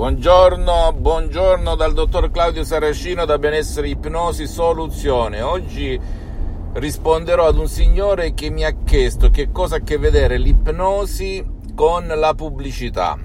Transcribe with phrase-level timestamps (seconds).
[0.00, 5.42] Buongiorno, buongiorno dal dottor Claudio Saracino da Benessere Ipnosi Soluzione.
[5.42, 6.00] Oggi
[6.72, 11.44] risponderò ad un signore che mi ha chiesto che cosa ha a che vedere l'ipnosi
[11.74, 13.18] con la pubblicità.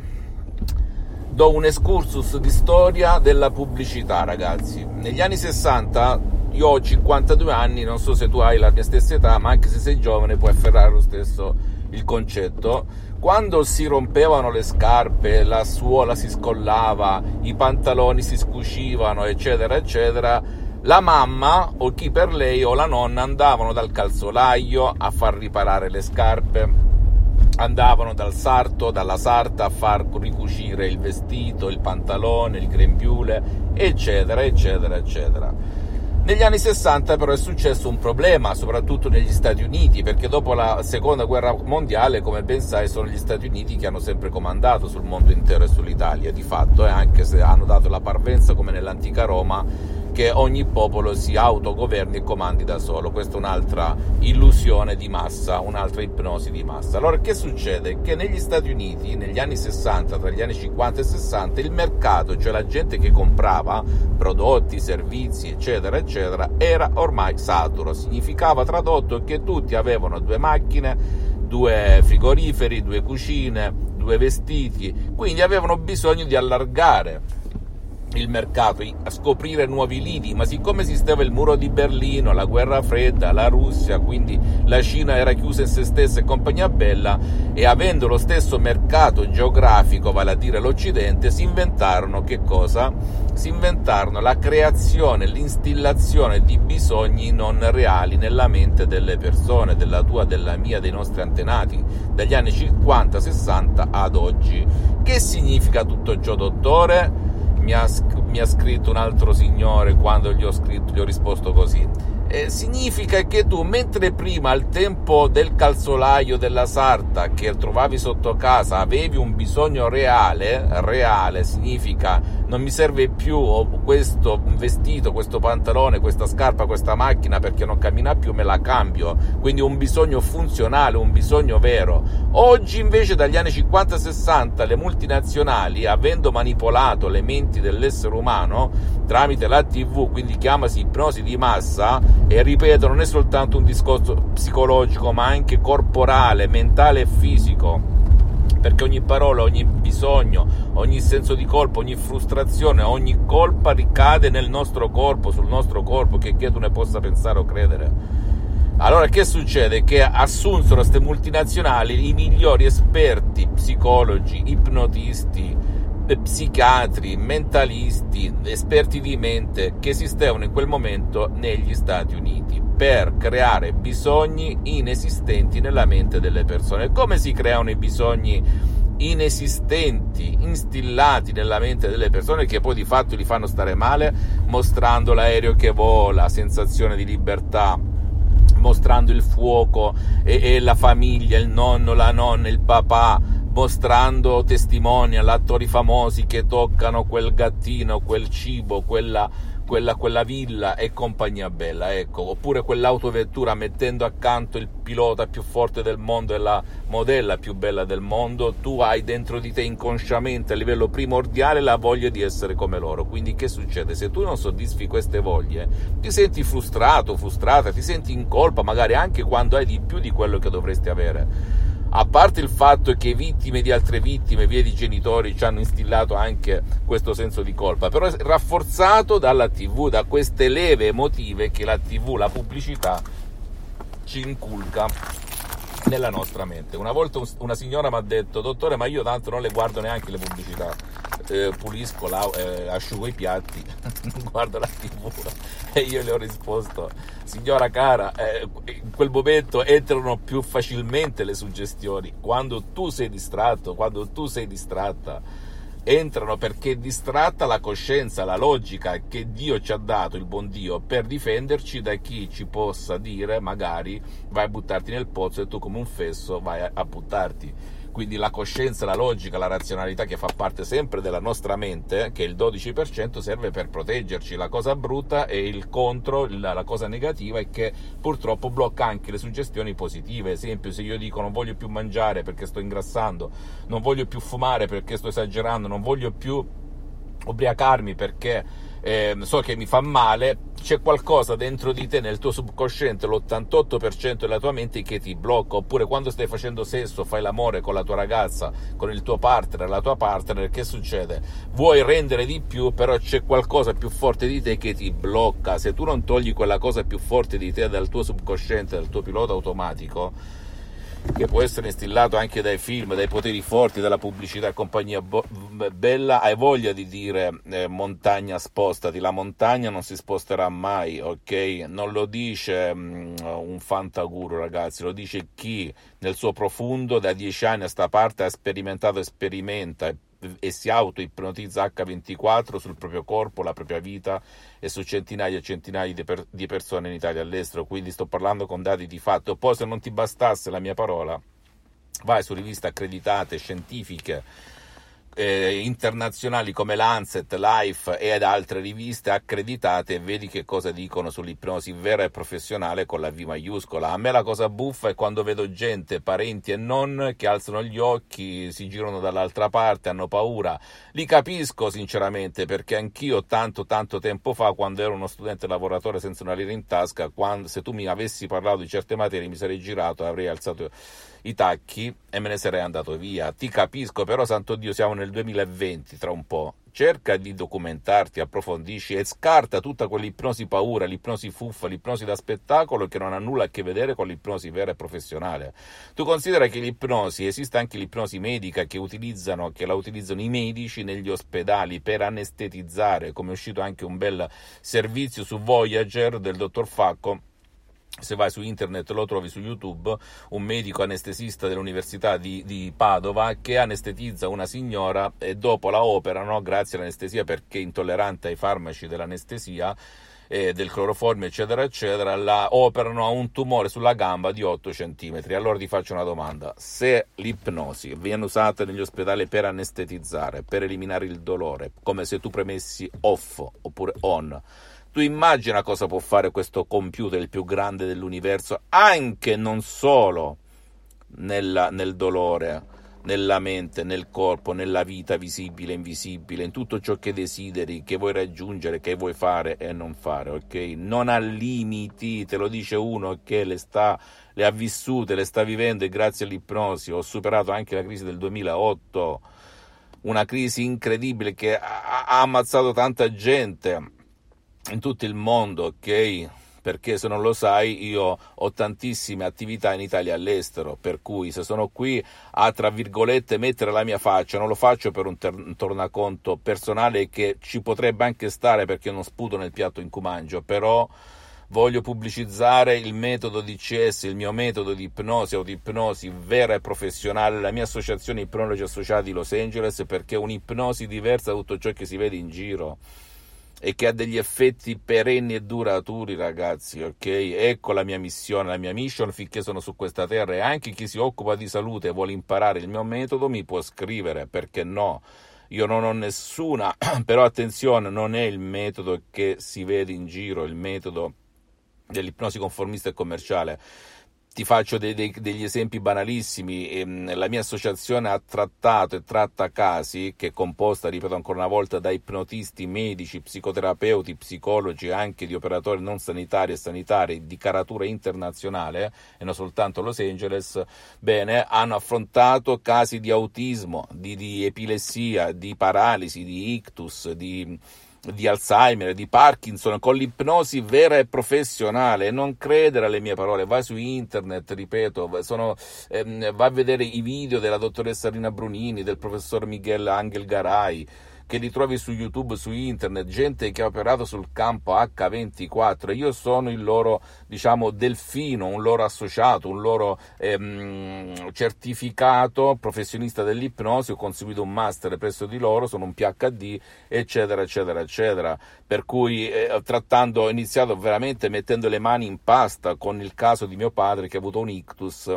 [1.29, 4.85] Do un excursus di storia della pubblicità, ragazzi.
[4.85, 6.19] Negli anni 60,
[6.51, 9.69] io ho 52 anni, non so se tu hai la mia stessa età, ma anche
[9.69, 11.55] se sei giovane puoi afferrare lo stesso
[11.91, 13.13] il concetto.
[13.25, 20.39] Quando si rompevano le scarpe, la suola si scollava, i pantaloni si scuscivano, eccetera, eccetera,
[20.83, 25.89] la mamma o chi per lei o la nonna andavano dal calzolaio a far riparare
[25.89, 26.73] le scarpe,
[27.55, 34.43] andavano dal sarto, dalla sarta a far ricucire il vestito, il pantalone, il grembiule, eccetera,
[34.43, 35.51] eccetera, eccetera.
[36.25, 40.81] Negli anni 60 però è successo un problema, soprattutto negli Stati Uniti, perché dopo la
[40.81, 45.03] seconda guerra mondiale, come ben sai, sono gli Stati Uniti che hanno sempre comandato sul
[45.03, 49.25] mondo intero e sull'Italia, di fatto, eh, anche se hanno dato la parvenza come nell'antica
[49.25, 49.63] Roma
[50.15, 53.11] che ogni popolo si autogoverni e comandi da solo.
[53.11, 56.99] Questa è un'altra illusione di massa, un'altra ipnosi di massa.
[56.99, 57.99] Allora, che succede?
[57.99, 62.37] Che negli Stati Uniti, negli anni 60, tra gli anni 50 e 60, il mercato,
[62.37, 63.83] cioè la gente che comprava
[64.17, 67.91] prodotti, servizi, eccetera, eccetera, era ormai saturo.
[67.91, 70.95] Significava tradotto che tutti avevano due macchine,
[71.41, 77.43] due frigoriferi, due cucine, due vestiti, quindi avevano bisogno di allargare
[78.19, 82.81] il mercato, a scoprire nuovi lidi, ma siccome esisteva il muro di Berlino, la guerra
[82.81, 87.19] fredda, la Russia, quindi la Cina era chiusa in se stessa e compagnia bella,
[87.53, 92.93] e avendo lo stesso mercato geografico, vale a dire l'Occidente, si inventarono che cosa?
[93.33, 100.23] Si inventarono la creazione, l'instillazione di bisogni non reali nella mente delle persone, della tua,
[100.23, 104.65] della mia, dei nostri antenati, dagli anni 50-60 ad oggi.
[105.03, 107.24] Che significa tutto ciò, dottore?
[107.65, 107.87] Mi ha,
[108.27, 112.13] mi ha scritto un altro signore quando gli ho, scritto, gli ho risposto così.
[112.27, 118.35] Eh, significa che tu, mentre prima al tempo del calzolaio della sarta che trovavi sotto
[118.35, 123.37] casa avevi un bisogno reale, reale significa non mi serve più
[123.83, 129.17] questo vestito, questo pantalone, questa scarpa, questa macchina perché non cammina più, me la cambio,
[129.39, 132.03] quindi un bisogno funzionale, un bisogno vero.
[132.31, 138.71] Oggi invece dagli anni 50-60 le multinazionali, avendo manipolato le menti dell'essere umano
[139.05, 144.13] tramite la TV, quindi chiamasi ipnosi di massa, e ripeto, non è soltanto un discorso
[144.33, 147.93] psicologico, ma anche corporale, mentale e fisico.
[148.65, 154.49] Perché ogni parola, ogni bisogno, ogni senso di colpa, ogni frustrazione, ogni colpa ricade nel
[154.49, 157.91] nostro corpo, sul nostro corpo, che, che tu ne possa pensare o credere.
[158.77, 159.83] Allora che succede?
[159.83, 165.55] Che assunsero queste multinazionali i migliori esperti, psicologi, ipnotisti,
[166.05, 173.73] psichiatri, mentalisti, esperti di mente che esistevano in quel momento negli Stati Uniti per creare
[173.73, 176.91] bisogni inesistenti nella mente delle persone.
[176.91, 178.43] Come si creano i bisogni
[178.97, 184.13] inesistenti, instillati nella mente delle persone che poi di fatto li fanno stare male,
[184.45, 187.77] mostrando l'aereo che vola, sensazione di libertà,
[188.57, 189.93] mostrando il fuoco
[190.23, 193.21] e, e la famiglia, il nonno, la nonna, il papà,
[193.55, 199.29] mostrando testimonial, attori famosi che toccano quel gattino, quel cibo, quella,
[199.65, 205.81] quella, quella, villa e compagnia bella, ecco, oppure quell'autovettura mettendo accanto il pilota più forte
[205.83, 210.51] del mondo e la modella più bella del mondo, tu hai dentro di te inconsciamente
[210.51, 213.05] a livello primordiale la voglia di essere come loro.
[213.05, 213.95] Quindi che succede?
[213.95, 215.69] Se tu non soddisfi queste voglie,
[216.01, 220.11] ti senti frustrato, frustrata, ti senti in colpa, magari anche quando hai di più di
[220.11, 221.63] quello che dovresti avere
[221.97, 226.13] a parte il fatto che vittime di altre vittime, via di genitori, ci hanno instillato
[226.13, 231.63] anche questo senso di colpa, però è rafforzato dalla TV, da queste leve emotive che
[231.63, 233.01] la TV, la pubblicità
[234.03, 234.87] ci inculca
[235.85, 236.75] nella nostra mente.
[236.75, 240.11] Una volta una signora mi ha detto, dottore, ma io tanto non le guardo neanche
[240.11, 240.75] le pubblicità
[241.29, 243.63] eh, pulisco, la, eh, asciugo i piatti,
[244.31, 245.11] guardo la tv
[245.73, 246.89] e io le ho risposto,
[247.23, 253.75] signora cara, eh, in quel momento entrano più facilmente le suggestioni, quando tu sei distratto,
[253.75, 255.21] quando tu sei distratta,
[255.87, 260.49] entrano perché è distratta la coscienza, la logica che Dio ci ha dato, il buon
[260.49, 265.47] Dio, per difenderci da chi ci possa dire magari vai a buttarti nel pozzo e
[265.47, 270.17] tu come un fesso vai a buttarti quindi la coscienza, la logica, la razionalità che
[270.17, 274.35] fa parte sempre della nostra mente, che il 12%, serve per proteggerci.
[274.35, 277.71] La cosa brutta e il contro, la, cosa negativa è che
[278.01, 280.31] purtroppo blocca anche le suggestioni positive.
[280.31, 283.31] Esempio, se io dico non voglio più mangiare perché sto ingrassando,
[283.67, 286.45] non voglio più fumare perché sto esagerando, non voglio più
[287.27, 288.43] ubriacarmi perché
[288.87, 294.13] eh, so che mi fa male, c'è qualcosa dentro di te, nel tuo subconsciente, l'88%
[294.13, 297.83] della tua mente che ti blocca, oppure quando stai facendo sesso, fai l'amore con la
[297.83, 301.19] tua ragazza, con il tuo partner, la tua partner, che succede?
[301.53, 305.73] Vuoi rendere di più, però c'è qualcosa più forte di te che ti blocca, se
[305.73, 309.33] tu non togli quella cosa più forte di te dal tuo subconsciente, dal tuo pilota
[309.33, 310.13] automatico,
[311.13, 315.01] che può essere instillato anche dai film, dai poteri forti, dalla pubblicità e compagnia.
[315.01, 321.65] Bella, hai voglia di dire eh, montagna spostati, la montagna non si sposterà mai, ok?
[321.67, 327.45] Non lo dice um, un fantaguru ragazzi, lo dice chi nel suo profondo da dieci
[327.45, 329.93] anni a sta parte ha sperimentato e sperimenta
[330.39, 334.21] e si auto-ipnotizza H24 sul proprio corpo, la propria vita
[334.59, 338.05] e su centinaia e centinaia di, per- di persone in Italia e all'estero, quindi sto
[338.05, 339.35] parlando con dati di fatto.
[339.35, 341.19] Poi se non ti bastasse la mia parola,
[342.03, 344.23] vai su riviste accreditate, scientifiche,
[345.17, 351.71] eh, internazionali come Lancet, Life ed altre riviste accreditate e vedi che cosa dicono sull'ipnosi
[351.71, 353.91] vera e professionale con la V maiuscola.
[353.91, 357.79] A me la cosa buffa è quando vedo gente, parenti e non, che alzano gli
[357.79, 360.59] occhi, si girano dall'altra parte, hanno paura.
[360.91, 366.23] Li capisco sinceramente perché anch'io tanto tanto tempo fa, quando ero uno studente lavoratore senza
[366.23, 369.59] una lira in tasca, quando, se tu mi avessi parlato di certe materie mi sarei
[369.59, 370.69] girato e avrei alzato
[371.25, 373.31] i tacchi e me ne sarei andato via.
[373.31, 376.55] Ti capisco, però santo Dio siamo nel 2020 tra un po'.
[376.71, 382.99] Cerca di documentarti, approfondisci e scarta tutta quell'ipnosi paura, l'ipnosi fuffa, l'ipnosi da spettacolo che
[382.99, 385.53] non ha nulla a che vedere con l'ipnosi vera e professionale.
[385.93, 390.83] Tu considera che l'ipnosi, esiste anche l'ipnosi medica che, utilizzano, che la utilizzano i medici
[390.83, 394.29] negli ospedali per anestetizzare, come è uscito anche un bel
[394.59, 397.21] servizio su Voyager del dottor Facco
[397.99, 399.95] se vai su internet lo trovi su YouTube,
[400.29, 406.41] un medico anestesista dell'Università di, di, Padova che anestetizza una signora e dopo la operano
[406.41, 409.75] grazie all'anestesia perché è intollerante ai farmaci dell'anestesia
[410.27, 415.21] eh, del cloroformio eccetera eccetera la operano a un tumore sulla gamba di 8 cm
[415.29, 416.53] allora ti faccio una domanda.
[416.57, 422.29] Se l'ipnosi viene usata negli ospedali per anestetizzare per eliminare il dolore come se tu
[422.29, 424.41] premessi off oppure on
[424.95, 430.37] tu immagina cosa può fare questo computer, il più grande dell'universo, anche non solo
[431.17, 432.63] nella, nel dolore,
[433.03, 437.97] nella mente, nel corpo, nella vita visibile e invisibile, in tutto ciò che desideri, che
[437.97, 440.53] vuoi raggiungere, che vuoi fare e non fare, ok?
[440.77, 443.99] Non ha limiti, te lo dice uno che le, sta,
[444.33, 448.17] le ha vissute, le sta vivendo e grazie all'ipnosi ho superato anche la crisi del
[448.17, 449.21] 2008,
[450.03, 453.91] una crisi incredibile che ha, ha ammazzato tanta gente
[454.71, 456.29] in tutto il mondo, ok?
[456.61, 461.31] Perché se non lo sai, io ho tantissime attività in Italia e all'estero, per cui
[461.31, 465.17] se sono qui a tra virgolette mettere la mia faccia, non lo faccio per un,
[465.19, 469.89] ter- un tornaconto personale che ci potrebbe anche stare perché non sputo nel piatto in
[469.91, 470.89] cui mangio, però
[471.49, 477.39] voglio pubblicizzare il metodo di CS, il mio metodo di ipnosi, autoipnosi vera e professionale,
[477.39, 481.71] la mia associazione Ipnologi Associati di Los Angeles, perché è un'ipnosi diversa da tutto ciò
[481.73, 482.79] che si vede in giro
[483.59, 487.05] e che ha degli effetti perenni e duraturi, ragazzi, ok?
[487.05, 490.87] Ecco la mia missione, la mia mission finché sono su questa terra e anche chi
[490.87, 495.01] si occupa di salute e vuole imparare il mio metodo mi può scrivere, perché no?
[495.49, 500.43] Io non ho nessuna, però attenzione, non è il metodo che si vede in giro,
[500.43, 501.13] il metodo
[501.87, 503.59] dell'ipnosi conformista e commerciale
[504.35, 506.69] ti faccio dei, dei, degli esempi banalissimi.
[506.69, 511.47] Ehm, la mia associazione ha trattato e tratta casi che è composta, ripeto ancora una
[511.47, 517.85] volta, da ipnotisti, medici, psicoterapeuti, psicologi, anche di operatori non sanitari e sanitari di caratura
[517.85, 520.61] internazionale e non soltanto Los Angeles.
[520.99, 527.57] Bene, hanno affrontato casi di autismo, di, di epilessia, di paralisi, di ictus, di
[528.13, 532.11] di Alzheimer, di Parkinson, con l'ipnosi vera e professionale.
[532.11, 535.55] Non credere alle mie parole, vai su internet, ripeto, sono,
[535.89, 540.85] ehm, va a vedere i video della dottoressa Rina Brunini, del professor Miguel Angel Garay
[541.27, 545.95] che li trovi su YouTube, su internet, gente che ha operato sul campo H24.
[545.95, 553.91] Io sono il loro, diciamo, delfino, un loro associato, un loro ehm, certificato professionista dell'ipnosi.
[553.91, 558.37] Ho conseguito un master presso di loro, sono un PhD, eccetera, eccetera, eccetera.
[558.65, 563.45] Per cui, eh, trattando, ho iniziato veramente mettendo le mani in pasta con il caso
[563.45, 565.13] di mio padre che ha avuto un ictus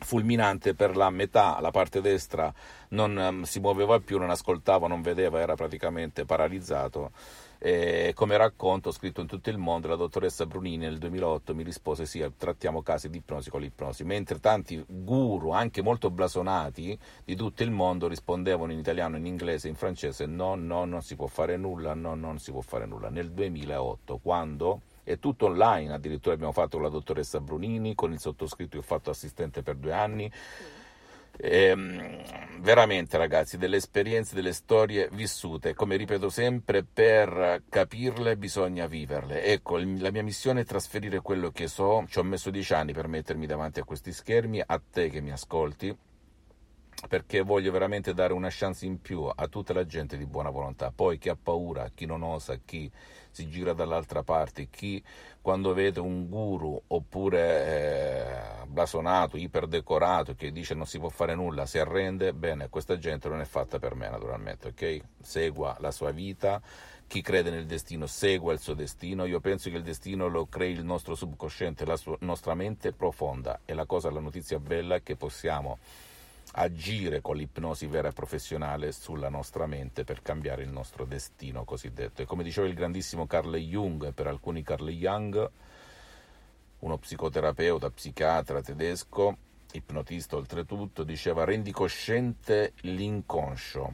[0.00, 2.52] fulminante per la metà, la parte destra
[2.90, 7.10] non um, si muoveva più, non ascoltava, non vedeva, era praticamente paralizzato.
[7.60, 12.06] E come racconto scritto in tutto il mondo, la dottoressa Brunini nel 2008 mi rispose
[12.06, 17.64] sì, trattiamo casi di ipnosi con l'ipnosi, mentre tanti guru, anche molto blasonati, di tutto
[17.64, 21.56] il mondo rispondevano in italiano, in inglese, in francese no, no, non si può fare
[21.56, 23.08] nulla, no, non si può fare nulla.
[23.08, 28.20] Nel 2008, quando è tutto online, addirittura abbiamo fatto con la dottoressa Brunini, con il
[28.20, 30.30] sottoscritto che ho fatto assistente per due anni.
[31.40, 38.86] E, ehm, veramente ragazzi, delle esperienze, delle storie vissute, come ripeto sempre, per capirle bisogna
[38.86, 39.44] viverle.
[39.44, 43.06] Ecco, la mia missione è trasferire quello che so, ci ho messo dieci anni per
[43.06, 45.96] mettermi davanti a questi schermi, a te che mi ascolti,
[47.06, 50.90] perché voglio veramente dare una chance in più a tutta la gente di buona volontà.
[50.90, 52.90] Poi chi ha paura, chi non osa, chi
[53.30, 55.02] si gira dall'altra parte, chi
[55.40, 61.66] quando vede un guru oppure eh, blasonato, iperdecorato, che dice non si può fare nulla,
[61.66, 65.00] si arrende, bene, questa gente non è fatta per me naturalmente, ok?
[65.22, 66.60] Segua la sua vita,
[67.06, 70.72] chi crede nel destino segua il suo destino, io penso che il destino lo crei
[70.72, 75.02] il nostro subconsciente, la sua, nostra mente profonda e la cosa, la notizia bella è
[75.02, 75.78] che possiamo
[76.52, 82.22] agire con l'ipnosi vera e professionale sulla nostra mente per cambiare il nostro destino cosiddetto.
[82.22, 85.50] E come diceva il grandissimo Carl Jung, per alcuni Carl Jung,
[86.80, 89.36] uno psicoterapeuta, psichiatra tedesco,
[89.72, 93.92] ipnotista oltretutto, diceva rendi cosciente l'inconscio,